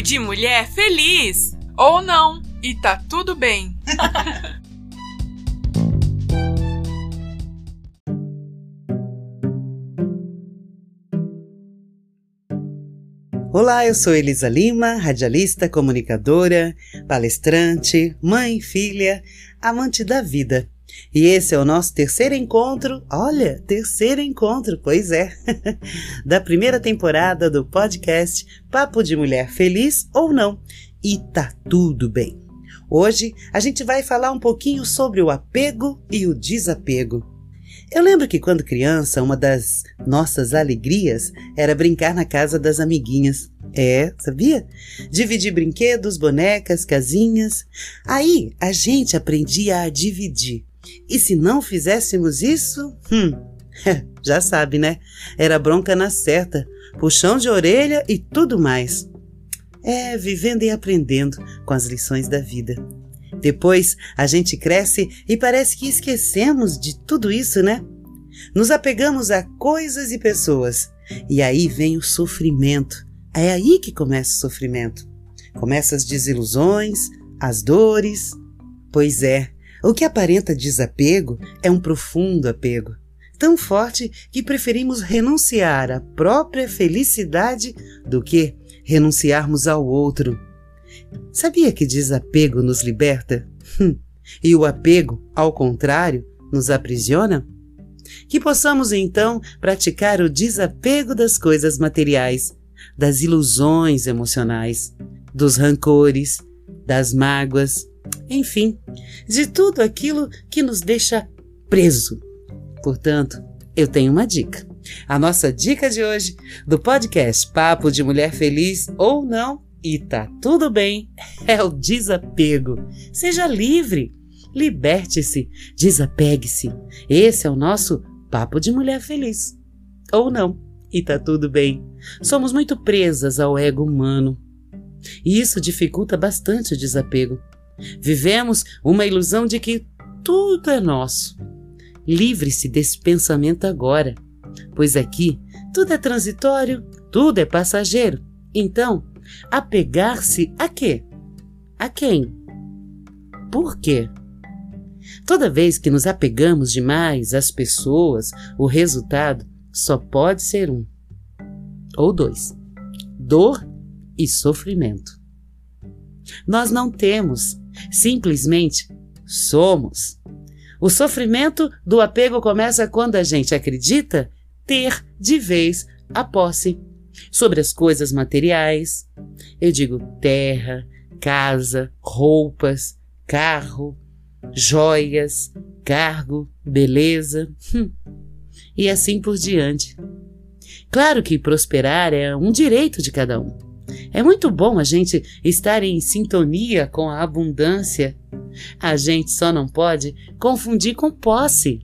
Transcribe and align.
De 0.00 0.18
mulher 0.18 0.66
feliz! 0.68 1.52
Ou 1.76 2.00
não, 2.00 2.42
e 2.62 2.74
tá 2.74 2.96
tudo 3.08 3.36
bem. 3.36 3.76
Olá, 13.52 13.86
eu 13.86 13.94
sou 13.94 14.14
Elisa 14.14 14.48
Lima, 14.48 14.94
radialista, 14.94 15.68
comunicadora, 15.68 16.74
palestrante, 17.06 18.16
mãe, 18.22 18.60
filha, 18.62 19.22
amante 19.60 20.02
da 20.02 20.22
vida. 20.22 20.68
E 21.14 21.26
esse 21.26 21.54
é 21.54 21.58
o 21.58 21.64
nosso 21.64 21.94
terceiro 21.94 22.34
encontro, 22.34 23.04
olha, 23.10 23.62
terceiro 23.66 24.20
encontro, 24.20 24.78
pois 24.78 25.10
é, 25.10 25.32
da 26.24 26.40
primeira 26.40 26.80
temporada 26.80 27.50
do 27.50 27.64
podcast 27.64 28.46
Papo 28.70 29.02
de 29.02 29.14
Mulher 29.14 29.50
Feliz 29.50 30.08
ou 30.14 30.32
Não. 30.32 30.60
E 31.04 31.18
tá 31.32 31.52
tudo 31.68 32.08
bem. 32.08 32.40
Hoje 32.88 33.34
a 33.52 33.60
gente 33.60 33.82
vai 33.84 34.02
falar 34.02 34.32
um 34.32 34.38
pouquinho 34.38 34.84
sobre 34.84 35.22
o 35.22 35.30
apego 35.30 36.00
e 36.10 36.26
o 36.26 36.34
desapego. 36.34 37.26
Eu 37.90 38.02
lembro 38.02 38.26
que 38.26 38.40
quando 38.40 38.64
criança, 38.64 39.22
uma 39.22 39.36
das 39.36 39.82
nossas 40.06 40.54
alegrias 40.54 41.30
era 41.56 41.74
brincar 41.74 42.14
na 42.14 42.24
casa 42.24 42.58
das 42.58 42.80
amiguinhas. 42.80 43.50
É, 43.74 44.14
sabia? 44.18 44.66
Dividir 45.10 45.52
brinquedos, 45.52 46.16
bonecas, 46.16 46.84
casinhas. 46.84 47.64
Aí 48.06 48.52
a 48.60 48.72
gente 48.72 49.16
aprendia 49.16 49.80
a 49.80 49.88
dividir. 49.90 50.64
E 51.08 51.18
se 51.18 51.36
não 51.36 51.62
fizéssemos 51.62 52.42
isso, 52.42 52.96
hum, 53.10 53.32
já 54.24 54.40
sabe, 54.40 54.78
né? 54.78 54.98
Era 55.36 55.58
bronca 55.58 55.94
na 55.94 56.10
certa, 56.10 56.66
puxão 56.98 57.38
de 57.38 57.48
orelha 57.48 58.04
e 58.08 58.18
tudo 58.18 58.58
mais. 58.58 59.08
É, 59.84 60.16
vivendo 60.16 60.62
e 60.62 60.70
aprendendo 60.70 61.36
com 61.64 61.74
as 61.74 61.86
lições 61.86 62.28
da 62.28 62.38
vida. 62.38 62.76
Depois 63.40 63.96
a 64.16 64.26
gente 64.26 64.56
cresce 64.56 65.08
e 65.28 65.36
parece 65.36 65.76
que 65.76 65.88
esquecemos 65.88 66.78
de 66.78 66.98
tudo 67.00 67.32
isso, 67.32 67.62
né? 67.62 67.84
Nos 68.54 68.70
apegamos 68.70 69.30
a 69.30 69.42
coisas 69.58 70.12
e 70.12 70.18
pessoas. 70.18 70.90
E 71.28 71.42
aí 71.42 71.66
vem 71.68 71.96
o 71.96 72.02
sofrimento. 72.02 73.04
É 73.34 73.52
aí 73.52 73.78
que 73.80 73.92
começa 73.92 74.30
o 74.30 74.40
sofrimento. 74.40 75.08
Começa 75.54 75.96
as 75.96 76.04
desilusões, 76.04 77.08
as 77.40 77.62
dores. 77.62 78.30
Pois 78.92 79.22
é, 79.22 79.50
o 79.82 79.92
que 79.92 80.04
aparenta 80.04 80.54
desapego 80.54 81.38
é 81.62 81.70
um 81.70 81.80
profundo 81.80 82.48
apego, 82.48 82.94
tão 83.38 83.56
forte 83.56 84.10
que 84.30 84.42
preferimos 84.42 85.00
renunciar 85.00 85.90
à 85.90 86.00
própria 86.00 86.68
felicidade 86.68 87.74
do 88.06 88.22
que 88.22 88.54
renunciarmos 88.84 89.66
ao 89.66 89.84
outro. 89.84 90.38
Sabia 91.32 91.72
que 91.72 91.86
desapego 91.86 92.62
nos 92.62 92.82
liberta? 92.82 93.48
Hum. 93.80 93.96
E 94.42 94.54
o 94.54 94.64
apego, 94.64 95.20
ao 95.34 95.52
contrário, 95.52 96.24
nos 96.52 96.70
aprisiona? 96.70 97.46
Que 98.28 98.38
possamos 98.38 98.92
então 98.92 99.40
praticar 99.60 100.20
o 100.20 100.30
desapego 100.30 101.14
das 101.14 101.38
coisas 101.38 101.78
materiais, 101.78 102.54
das 102.96 103.20
ilusões 103.22 104.06
emocionais, 104.06 104.94
dos 105.34 105.56
rancores, 105.56 106.38
das 106.86 107.12
mágoas, 107.12 107.86
enfim, 108.28 108.78
de 109.28 109.46
tudo 109.46 109.80
aquilo 109.80 110.28
que 110.50 110.62
nos 110.62 110.80
deixa 110.80 111.28
preso. 111.68 112.20
Portanto, 112.82 113.42
eu 113.76 113.86
tenho 113.86 114.12
uma 114.12 114.26
dica. 114.26 114.66
A 115.06 115.18
nossa 115.18 115.52
dica 115.52 115.88
de 115.88 116.02
hoje 116.02 116.34
do 116.66 116.78
podcast 116.78 117.50
Papo 117.52 117.90
de 117.90 118.02
Mulher 118.02 118.32
Feliz 118.32 118.88
ou 118.98 119.24
Não, 119.24 119.62
e 119.82 119.98
tá 119.98 120.28
tudo 120.40 120.70
bem, 120.70 121.10
é 121.46 121.62
o 121.62 121.70
desapego. 121.70 122.76
Seja 123.12 123.46
livre, 123.46 124.12
liberte-se, 124.54 125.48
desapegue-se. 125.76 126.72
Esse 127.08 127.46
é 127.46 127.50
o 127.50 127.56
nosso 127.56 128.02
Papo 128.30 128.60
de 128.60 128.70
Mulher 128.70 129.00
Feliz. 129.00 129.56
Ou 130.12 130.30
não, 130.30 130.58
e 130.92 131.02
tá 131.02 131.18
tudo 131.18 131.48
bem. 131.48 131.82
Somos 132.20 132.52
muito 132.52 132.76
presas 132.76 133.40
ao 133.40 133.58
ego 133.58 133.82
humano. 133.82 134.38
E 135.24 135.40
isso 135.40 135.60
dificulta 135.60 136.16
bastante 136.16 136.74
o 136.74 136.78
desapego. 136.78 137.40
Vivemos 138.00 138.64
uma 138.84 139.06
ilusão 139.06 139.46
de 139.46 139.58
que 139.58 139.86
tudo 140.24 140.70
é 140.70 140.80
nosso. 140.80 141.36
Livre-se 142.06 142.68
desse 142.68 142.98
pensamento 142.98 143.64
agora, 143.64 144.14
pois 144.74 144.96
aqui 144.96 145.40
tudo 145.72 145.92
é 145.92 145.98
transitório, 145.98 146.82
tudo 147.10 147.38
é 147.38 147.44
passageiro. 147.44 148.22
Então, 148.54 149.04
apegar-se 149.50 150.52
a 150.58 150.68
quê? 150.68 151.04
A 151.78 151.88
quem? 151.88 152.34
Por 153.50 153.78
quê? 153.78 154.08
Toda 155.26 155.50
vez 155.50 155.78
que 155.78 155.90
nos 155.90 156.06
apegamos 156.06 156.72
demais 156.72 157.34
às 157.34 157.50
pessoas, 157.50 158.30
o 158.58 158.66
resultado 158.66 159.46
só 159.72 159.96
pode 159.96 160.42
ser 160.42 160.70
um 160.70 160.86
ou 161.96 162.12
dois: 162.12 162.56
dor 163.18 163.66
e 164.18 164.26
sofrimento. 164.28 165.20
Nós 166.46 166.70
não 166.70 166.90
temos 166.90 167.60
Simplesmente 167.90 168.88
somos. 169.26 170.18
O 170.80 170.90
sofrimento 170.90 171.70
do 171.86 172.00
apego 172.00 172.40
começa 172.40 172.88
quando 172.88 173.16
a 173.16 173.22
gente 173.22 173.54
acredita 173.54 174.30
ter 174.66 175.04
de 175.18 175.38
vez 175.38 175.86
a 176.12 176.24
posse 176.24 176.78
sobre 177.30 177.60
as 177.60 177.72
coisas 177.72 178.12
materiais. 178.12 179.08
Eu 179.60 179.70
digo 179.70 179.98
terra, 180.20 180.86
casa, 181.20 181.92
roupas, 182.00 182.98
carro, 183.26 183.96
joias, 184.52 185.52
cargo, 185.84 186.50
beleza, 186.64 187.48
hum, 187.74 187.90
e 188.76 188.88
assim 188.88 189.20
por 189.20 189.36
diante. 189.36 189.96
Claro 190.90 191.22
que 191.22 191.38
prosperar 191.38 192.12
é 192.12 192.34
um 192.34 192.50
direito 192.50 193.00
de 193.00 193.10
cada 193.12 193.40
um. 193.40 193.71
É 194.12 194.22
muito 194.22 194.50
bom 194.50 194.78
a 194.78 194.84
gente 194.84 195.22
estar 195.42 195.82
em 195.82 196.00
sintonia 196.00 196.86
com 196.86 197.08
a 197.08 197.22
abundância. 197.22 198.16
A 198.78 198.96
gente 198.96 199.30
só 199.30 199.52
não 199.52 199.66
pode 199.66 200.14
confundir 200.38 200.94
com 200.94 201.10
posse. 201.10 201.80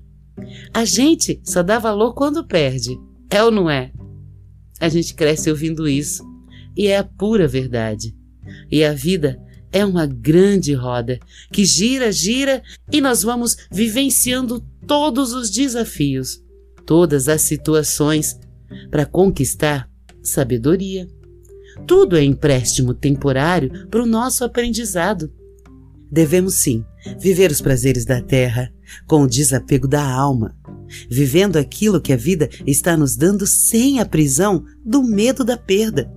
A 0.72 0.84
gente 0.84 1.40
só 1.44 1.62
dá 1.62 1.78
valor 1.78 2.14
quando 2.14 2.46
perde. 2.46 2.98
É 3.30 3.42
ou 3.42 3.50
não 3.50 3.68
é? 3.68 3.92
A 4.80 4.88
gente 4.88 5.14
cresce 5.14 5.50
ouvindo 5.50 5.88
isso. 5.88 6.22
E 6.76 6.86
é 6.86 6.98
a 6.98 7.04
pura 7.04 7.48
verdade. 7.48 8.14
E 8.70 8.84
a 8.84 8.92
vida 8.92 9.40
é 9.72 9.84
uma 9.84 10.06
grande 10.06 10.72
roda 10.72 11.18
que 11.52 11.64
gira, 11.64 12.10
gira 12.10 12.62
e 12.90 13.00
nós 13.00 13.22
vamos 13.22 13.56
vivenciando 13.70 14.60
todos 14.86 15.32
os 15.32 15.50
desafios, 15.50 16.42
todas 16.86 17.28
as 17.28 17.42
situações 17.42 18.38
para 18.90 19.04
conquistar 19.04 19.90
sabedoria, 20.22 21.08
tudo 21.86 22.16
é 22.16 22.22
empréstimo 22.22 22.94
temporário 22.94 23.88
para 23.88 24.02
o 24.02 24.06
nosso 24.06 24.44
aprendizado. 24.44 25.32
Devemos 26.10 26.54
sim 26.54 26.84
viver 27.18 27.50
os 27.50 27.60
prazeres 27.60 28.04
da 28.04 28.20
terra 28.20 28.72
com 29.06 29.22
o 29.22 29.28
desapego 29.28 29.86
da 29.86 30.02
alma, 30.02 30.56
vivendo 31.10 31.56
aquilo 31.56 32.00
que 32.00 32.12
a 32.12 32.16
vida 32.16 32.48
está 32.66 32.96
nos 32.96 33.16
dando 33.16 33.46
sem 33.46 34.00
a 34.00 34.06
prisão 34.06 34.64
do 34.84 35.02
medo 35.02 35.44
da 35.44 35.56
perda. 35.56 36.10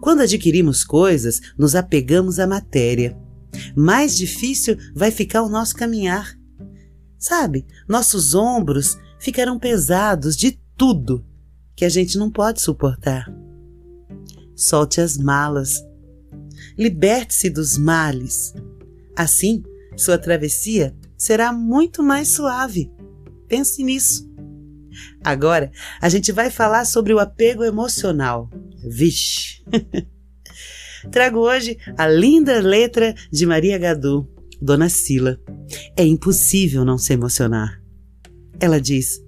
Quando 0.00 0.20
adquirimos 0.20 0.84
coisas, 0.84 1.40
nos 1.56 1.74
apegamos 1.74 2.38
à 2.38 2.46
matéria. 2.46 3.16
Mais 3.74 4.16
difícil 4.16 4.76
vai 4.94 5.10
ficar 5.10 5.42
o 5.42 5.48
nosso 5.48 5.74
caminhar. 5.74 6.36
Sabe, 7.18 7.66
nossos 7.88 8.34
ombros 8.34 8.98
ficarão 9.18 9.58
pesados 9.58 10.36
de 10.36 10.60
tudo 10.76 11.24
que 11.74 11.84
a 11.84 11.88
gente 11.88 12.18
não 12.18 12.30
pode 12.30 12.60
suportar 12.60 13.47
solte 14.58 15.00
as 15.00 15.16
malas. 15.16 15.84
Liberte-se 16.76 17.48
dos 17.48 17.78
males. 17.78 18.52
Assim, 19.16 19.62
sua 19.96 20.18
travessia 20.18 20.94
será 21.16 21.52
muito 21.52 22.02
mais 22.02 22.28
suave. 22.28 22.90
Pense 23.46 23.82
nisso. 23.84 24.28
Agora, 25.22 25.70
a 26.00 26.08
gente 26.08 26.32
vai 26.32 26.50
falar 26.50 26.84
sobre 26.84 27.14
o 27.14 27.20
apego 27.20 27.64
emocional. 27.64 28.50
Vixe! 28.84 29.62
Trago 31.12 31.38
hoje 31.38 31.78
a 31.96 32.08
linda 32.08 32.60
letra 32.60 33.14
de 33.30 33.46
Maria 33.46 33.78
Gadu, 33.78 34.28
Dona 34.60 34.88
Sila. 34.88 35.40
É 35.96 36.04
impossível 36.04 36.84
não 36.84 36.98
se 36.98 37.12
emocionar. 37.12 37.80
Ela 38.58 38.80
diz: 38.80 39.22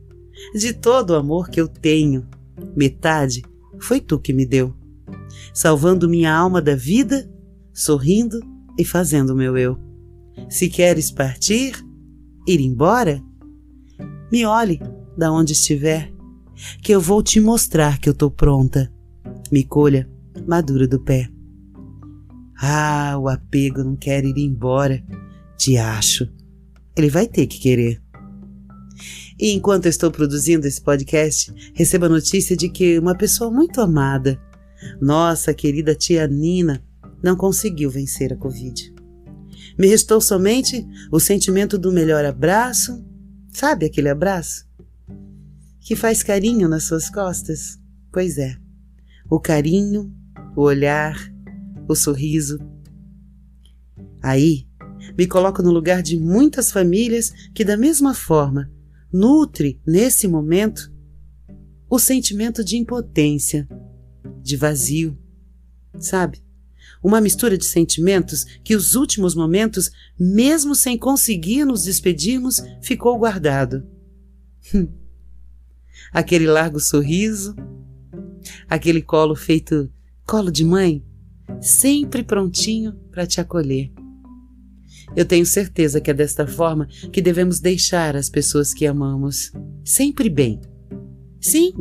De 0.55 0.73
todo 0.73 1.11
o 1.11 1.17
amor 1.17 1.49
que 1.49 1.61
eu 1.61 1.69
tenho, 1.69 2.29
metade 2.77 3.43
foi 3.79 4.01
tu 4.01 4.19
que 4.19 4.33
me 4.33 4.45
deu 4.45 4.80
salvando 5.61 6.09
minha 6.09 6.35
alma 6.35 6.63
da 6.63 6.75
vida, 6.75 7.31
sorrindo 7.71 8.41
e 8.79 8.85
fazendo 8.85 9.37
meu 9.37 9.59
eu. 9.59 9.79
Se 10.49 10.71
queres 10.71 11.11
partir, 11.11 11.75
ir 12.49 12.61
embora, 12.61 13.23
me 14.33 14.47
olhe 14.47 14.81
da 15.19 15.31
onde 15.31 15.53
estiver, 15.53 16.11
que 16.83 16.95
eu 16.95 16.99
vou 16.99 17.23
te 17.23 17.43
mostrar 17.43 17.99
que 17.99 18.09
eu 18.09 18.15
tô 18.15 18.31
pronta. 18.31 18.91
Me 19.53 19.63
colha 19.63 20.09
maduro 20.49 20.89
do 20.89 20.99
pé. 20.99 21.29
Ah, 22.59 23.19
o 23.19 23.29
apego 23.29 23.85
não 23.85 23.97
quer 23.97 24.25
ir 24.25 24.39
embora. 24.39 25.05
Te 25.59 25.77
acho. 25.77 26.27
Ele 26.97 27.11
vai 27.11 27.27
ter 27.27 27.47
que 27.47 27.59
querer. 27.59 28.03
E 29.39 29.53
enquanto 29.53 29.85
eu 29.85 29.91
estou 29.91 30.11
produzindo 30.11 30.67
esse 30.67 30.81
podcast, 30.81 31.53
recebo 31.75 32.07
a 32.07 32.09
notícia 32.09 32.57
de 32.57 32.71
que 32.71 32.99
uma 32.99 33.15
pessoa 33.15 33.51
muito 33.51 33.83
amada, 33.83 34.41
nossa 35.01 35.55
querida 35.55 35.95
tia 35.95 36.27
Nina, 36.27 36.83
não 37.23 37.37
conseguiu 37.37 37.91
vencer 37.91 38.33
a 38.33 38.37
Covid. 38.37 38.95
Me 39.79 39.87
restou 39.87 40.21
somente 40.21 40.87
o 41.11 41.21
sentimento 41.21 41.79
do 41.79 41.93
melhor 41.93 42.25
abraço, 42.25 43.05
sabe 43.53 43.87
aquele 43.87 44.09
abraço? 44.09 44.67
Que 45.81 45.97
faz 45.97 46.23
carinho 46.23 46.69
nas 46.69 46.85
suas 46.85 47.09
costas? 47.09 47.79
Pois 48.13 48.39
é, 48.39 48.57
o 49.29 49.39
carinho, 49.39 50.13
o 50.57 50.63
olhar, 50.63 51.17
o 51.89 51.95
sorriso. 51.95 52.59
Aí, 54.23 54.67
me 55.17 55.27
coloco 55.27 55.63
no 55.63 55.71
lugar 55.71 56.03
de 56.03 56.19
muitas 56.19 56.71
famílias 56.71 57.33
que, 57.55 57.65
da 57.65 57.77
mesma 57.77 58.15
forma, 58.15 58.71
nutre 59.13 59.81
nesse 59.87 60.29
momento 60.29 60.93
o 61.89 61.99
sentimento 61.99 62.63
de 62.65 62.77
impotência, 62.77 63.69
de 64.43 64.57
vazio, 64.57 65.19
sabe? 65.99 66.43
Uma 67.03 67.21
mistura 67.21 67.57
de 67.57 67.65
sentimentos 67.65 68.45
que 68.63 68.77
os 68.77 68.95
últimos 68.95 69.35
momentos, 69.35 69.91
mesmo 70.19 70.75
sem 70.75 70.99
conseguir 70.99 71.65
nos 71.65 71.85
despedirmos, 71.85 72.61
ficou 72.83 73.19
guardado. 73.19 73.87
Hum. 74.75 74.89
aquele 76.13 76.47
largo 76.47 76.81
sorriso, 76.81 77.55
aquele 78.69 79.03
colo 79.03 79.35
feito 79.35 79.91
colo 80.27 80.51
de 80.51 80.65
mãe, 80.65 81.05
sempre 81.61 82.23
prontinho 82.23 82.95
para 83.11 83.27
te 83.27 83.41
acolher. 83.41 83.93
Eu 85.17 85.25
tenho 85.25 85.45
certeza 85.45 86.01
que 86.01 86.11
é 86.11 86.15
desta 86.15 86.47
forma 86.47 86.87
que 87.13 87.21
devemos 87.21 87.59
deixar 87.59 88.15
as 88.15 88.29
pessoas 88.29 88.73
que 88.73 88.87
amamos, 88.87 89.53
sempre 89.85 90.31
bem. 90.31 90.61
Sim, 91.41 91.73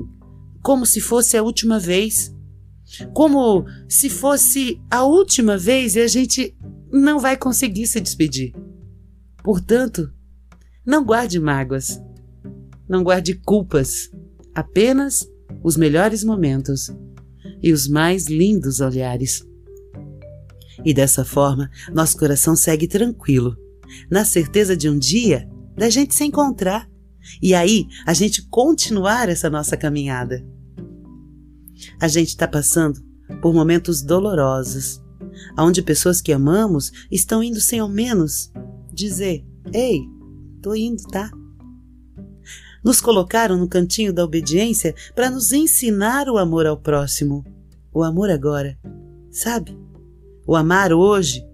como 0.64 0.86
se 0.86 1.00
fosse 1.00 1.38
a 1.38 1.44
última 1.44 1.80
vez. 1.80 2.34
Como 3.14 3.66
se 3.88 4.10
fosse 4.10 4.82
a 4.90 5.04
última 5.04 5.58
vez 5.58 5.96
e 5.96 6.02
a 6.02 6.08
gente 6.08 6.56
não 6.92 7.20
vai 7.20 7.38
conseguir 7.38 7.88
se 7.88 8.00
despedir. 8.00 8.54
Portanto, 9.44 10.12
não 10.86 11.06
guarde 11.06 11.40
mágoas, 11.40 12.02
não 12.88 13.04
guarde 13.04 13.36
culpas, 13.36 14.10
apenas 14.56 15.28
os 15.64 15.78
melhores 15.78 16.24
momentos 16.24 16.92
e 17.62 17.72
os 17.72 17.88
mais 17.88 18.28
lindos 18.28 18.80
olhares. 18.80 19.46
E 20.84 20.94
dessa 20.94 21.26
forma, 21.26 21.70
nosso 21.94 22.18
coração 22.18 22.56
segue 22.56 22.88
tranquilo, 22.88 23.56
na 24.10 24.24
certeza 24.24 24.76
de 24.76 24.90
um 24.90 24.98
dia 24.98 25.48
da 25.76 25.90
gente 25.90 26.16
se 26.16 26.24
encontrar 26.24 26.90
e 27.42 27.54
aí 27.54 27.88
a 28.06 28.14
gente 28.14 28.48
continuar 28.50 29.30
essa 29.30 29.50
nossa 29.50 29.78
caminhada. 29.78 30.46
A 32.00 32.08
gente 32.08 32.30
está 32.30 32.48
passando 32.48 33.00
por 33.42 33.54
momentos 33.54 34.02
dolorosos, 34.02 35.02
onde 35.58 35.82
pessoas 35.82 36.22
que 36.22 36.32
amamos 36.32 36.92
estão 37.12 37.44
indo 37.44 37.60
sem 37.60 37.80
ao 37.80 37.90
menos 37.90 38.52
dizer: 38.94 39.46
Ei, 39.74 40.02
tô 40.62 40.74
indo, 40.74 41.04
tá? 41.04 41.30
Nos 42.84 43.02
colocaram 43.02 43.58
no 43.58 43.68
cantinho 43.68 44.14
da 44.14 44.24
obediência 44.24 44.96
para 45.14 45.30
nos 45.30 45.52
ensinar 45.52 46.30
o 46.30 46.38
amor 46.38 46.66
ao 46.66 46.78
próximo. 46.78 47.44
O 47.94 48.04
amor 48.04 48.30
agora, 48.30 48.78
sabe? 49.30 49.78
o 50.50 50.56
amar 50.56 50.92
hoje, 50.92 51.48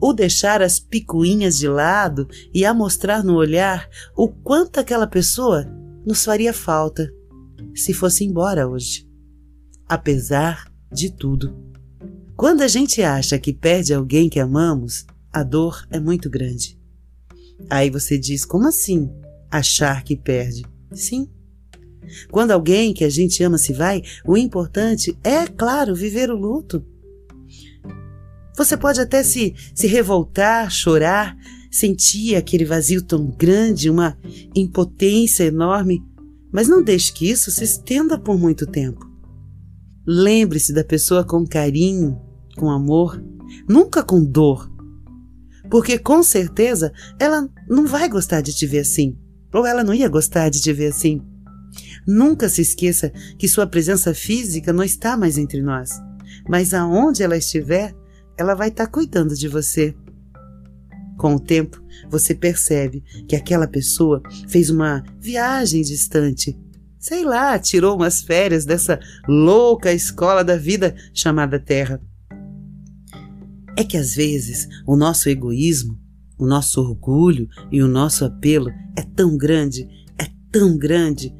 o 0.00 0.14
deixar 0.14 0.62
as 0.62 0.80
picuinhas 0.80 1.58
de 1.58 1.68
lado 1.68 2.26
e 2.54 2.64
a 2.64 2.72
mostrar 2.72 3.22
no 3.22 3.34
olhar 3.34 3.86
o 4.16 4.30
quanto 4.30 4.80
aquela 4.80 5.06
pessoa 5.06 5.66
nos 6.06 6.24
faria 6.24 6.54
falta 6.54 7.06
se 7.74 7.92
fosse 7.92 8.24
embora 8.24 8.66
hoje. 8.66 9.06
Apesar 9.90 10.70
de 10.92 11.10
tudo. 11.10 11.56
Quando 12.36 12.62
a 12.62 12.68
gente 12.68 13.02
acha 13.02 13.38
que 13.38 13.52
perde 13.52 13.92
alguém 13.92 14.28
que 14.28 14.38
amamos, 14.38 15.04
a 15.32 15.42
dor 15.42 15.86
é 15.90 15.98
muito 15.98 16.30
grande. 16.30 16.78
Aí 17.68 17.90
você 17.90 18.16
diz: 18.16 18.44
como 18.44 18.68
assim 18.68 19.10
achar 19.50 20.04
que 20.04 20.16
perde? 20.16 20.64
Sim. 20.92 21.28
Quando 22.30 22.52
alguém 22.52 22.94
que 22.94 23.04
a 23.04 23.10
gente 23.10 23.42
ama 23.42 23.58
se 23.58 23.72
vai, 23.72 24.02
o 24.24 24.36
importante 24.36 25.16
é, 25.22 25.46
claro, 25.46 25.94
viver 25.94 26.30
o 26.30 26.36
luto 26.36 26.84
você 28.60 28.76
pode 28.76 29.00
até 29.00 29.22
se, 29.22 29.54
se 29.74 29.86
revoltar, 29.86 30.70
chorar, 30.70 31.34
sentir 31.70 32.36
aquele 32.36 32.66
vazio 32.66 33.00
tão 33.00 33.26
grande, 33.26 33.88
uma 33.88 34.18
impotência 34.54 35.44
enorme, 35.44 36.02
mas 36.52 36.68
não 36.68 36.82
deixe 36.82 37.10
que 37.10 37.30
isso 37.30 37.50
se 37.50 37.64
estenda 37.64 38.18
por 38.18 38.38
muito 38.38 38.66
tempo. 38.66 39.09
Lembre-se 40.12 40.72
da 40.72 40.82
pessoa 40.82 41.22
com 41.22 41.46
carinho, 41.46 42.20
com 42.56 42.68
amor, 42.68 43.22
nunca 43.68 44.02
com 44.02 44.24
dor. 44.24 44.68
Porque 45.70 46.00
com 46.00 46.20
certeza 46.20 46.92
ela 47.16 47.48
não 47.68 47.86
vai 47.86 48.08
gostar 48.08 48.40
de 48.40 48.52
te 48.52 48.66
ver 48.66 48.80
assim, 48.80 49.16
ou 49.54 49.64
ela 49.64 49.84
não 49.84 49.94
ia 49.94 50.08
gostar 50.08 50.48
de 50.48 50.60
te 50.60 50.72
ver 50.72 50.88
assim. 50.88 51.22
Nunca 52.04 52.48
se 52.48 52.60
esqueça 52.60 53.12
que 53.38 53.46
sua 53.46 53.68
presença 53.68 54.12
física 54.12 54.72
não 54.72 54.82
está 54.82 55.16
mais 55.16 55.38
entre 55.38 55.62
nós, 55.62 55.90
mas 56.48 56.74
aonde 56.74 57.22
ela 57.22 57.36
estiver, 57.36 57.94
ela 58.36 58.56
vai 58.56 58.66
estar 58.66 58.86
tá 58.86 58.90
cuidando 58.90 59.36
de 59.36 59.46
você. 59.46 59.94
Com 61.18 61.36
o 61.36 61.40
tempo, 61.40 61.80
você 62.10 62.34
percebe 62.34 63.04
que 63.28 63.36
aquela 63.36 63.68
pessoa 63.68 64.20
fez 64.48 64.70
uma 64.70 65.04
viagem 65.20 65.82
distante. 65.82 66.58
Sei 67.00 67.24
lá, 67.24 67.58
tirou 67.58 67.96
umas 67.96 68.20
férias 68.20 68.66
dessa 68.66 69.00
louca 69.26 69.90
escola 69.90 70.44
da 70.44 70.54
vida 70.54 70.94
chamada 71.14 71.58
Terra. 71.58 71.98
É 73.74 73.82
que 73.82 73.96
às 73.96 74.14
vezes 74.14 74.68
o 74.86 74.94
nosso 74.94 75.30
egoísmo, 75.30 75.98
o 76.38 76.46
nosso 76.46 76.78
orgulho 76.78 77.48
e 77.72 77.82
o 77.82 77.88
nosso 77.88 78.26
apelo 78.26 78.68
é 78.94 79.02
tão 79.16 79.38
grande, 79.38 79.88
é 80.18 80.26
tão 80.52 80.76
grande, 80.76 81.34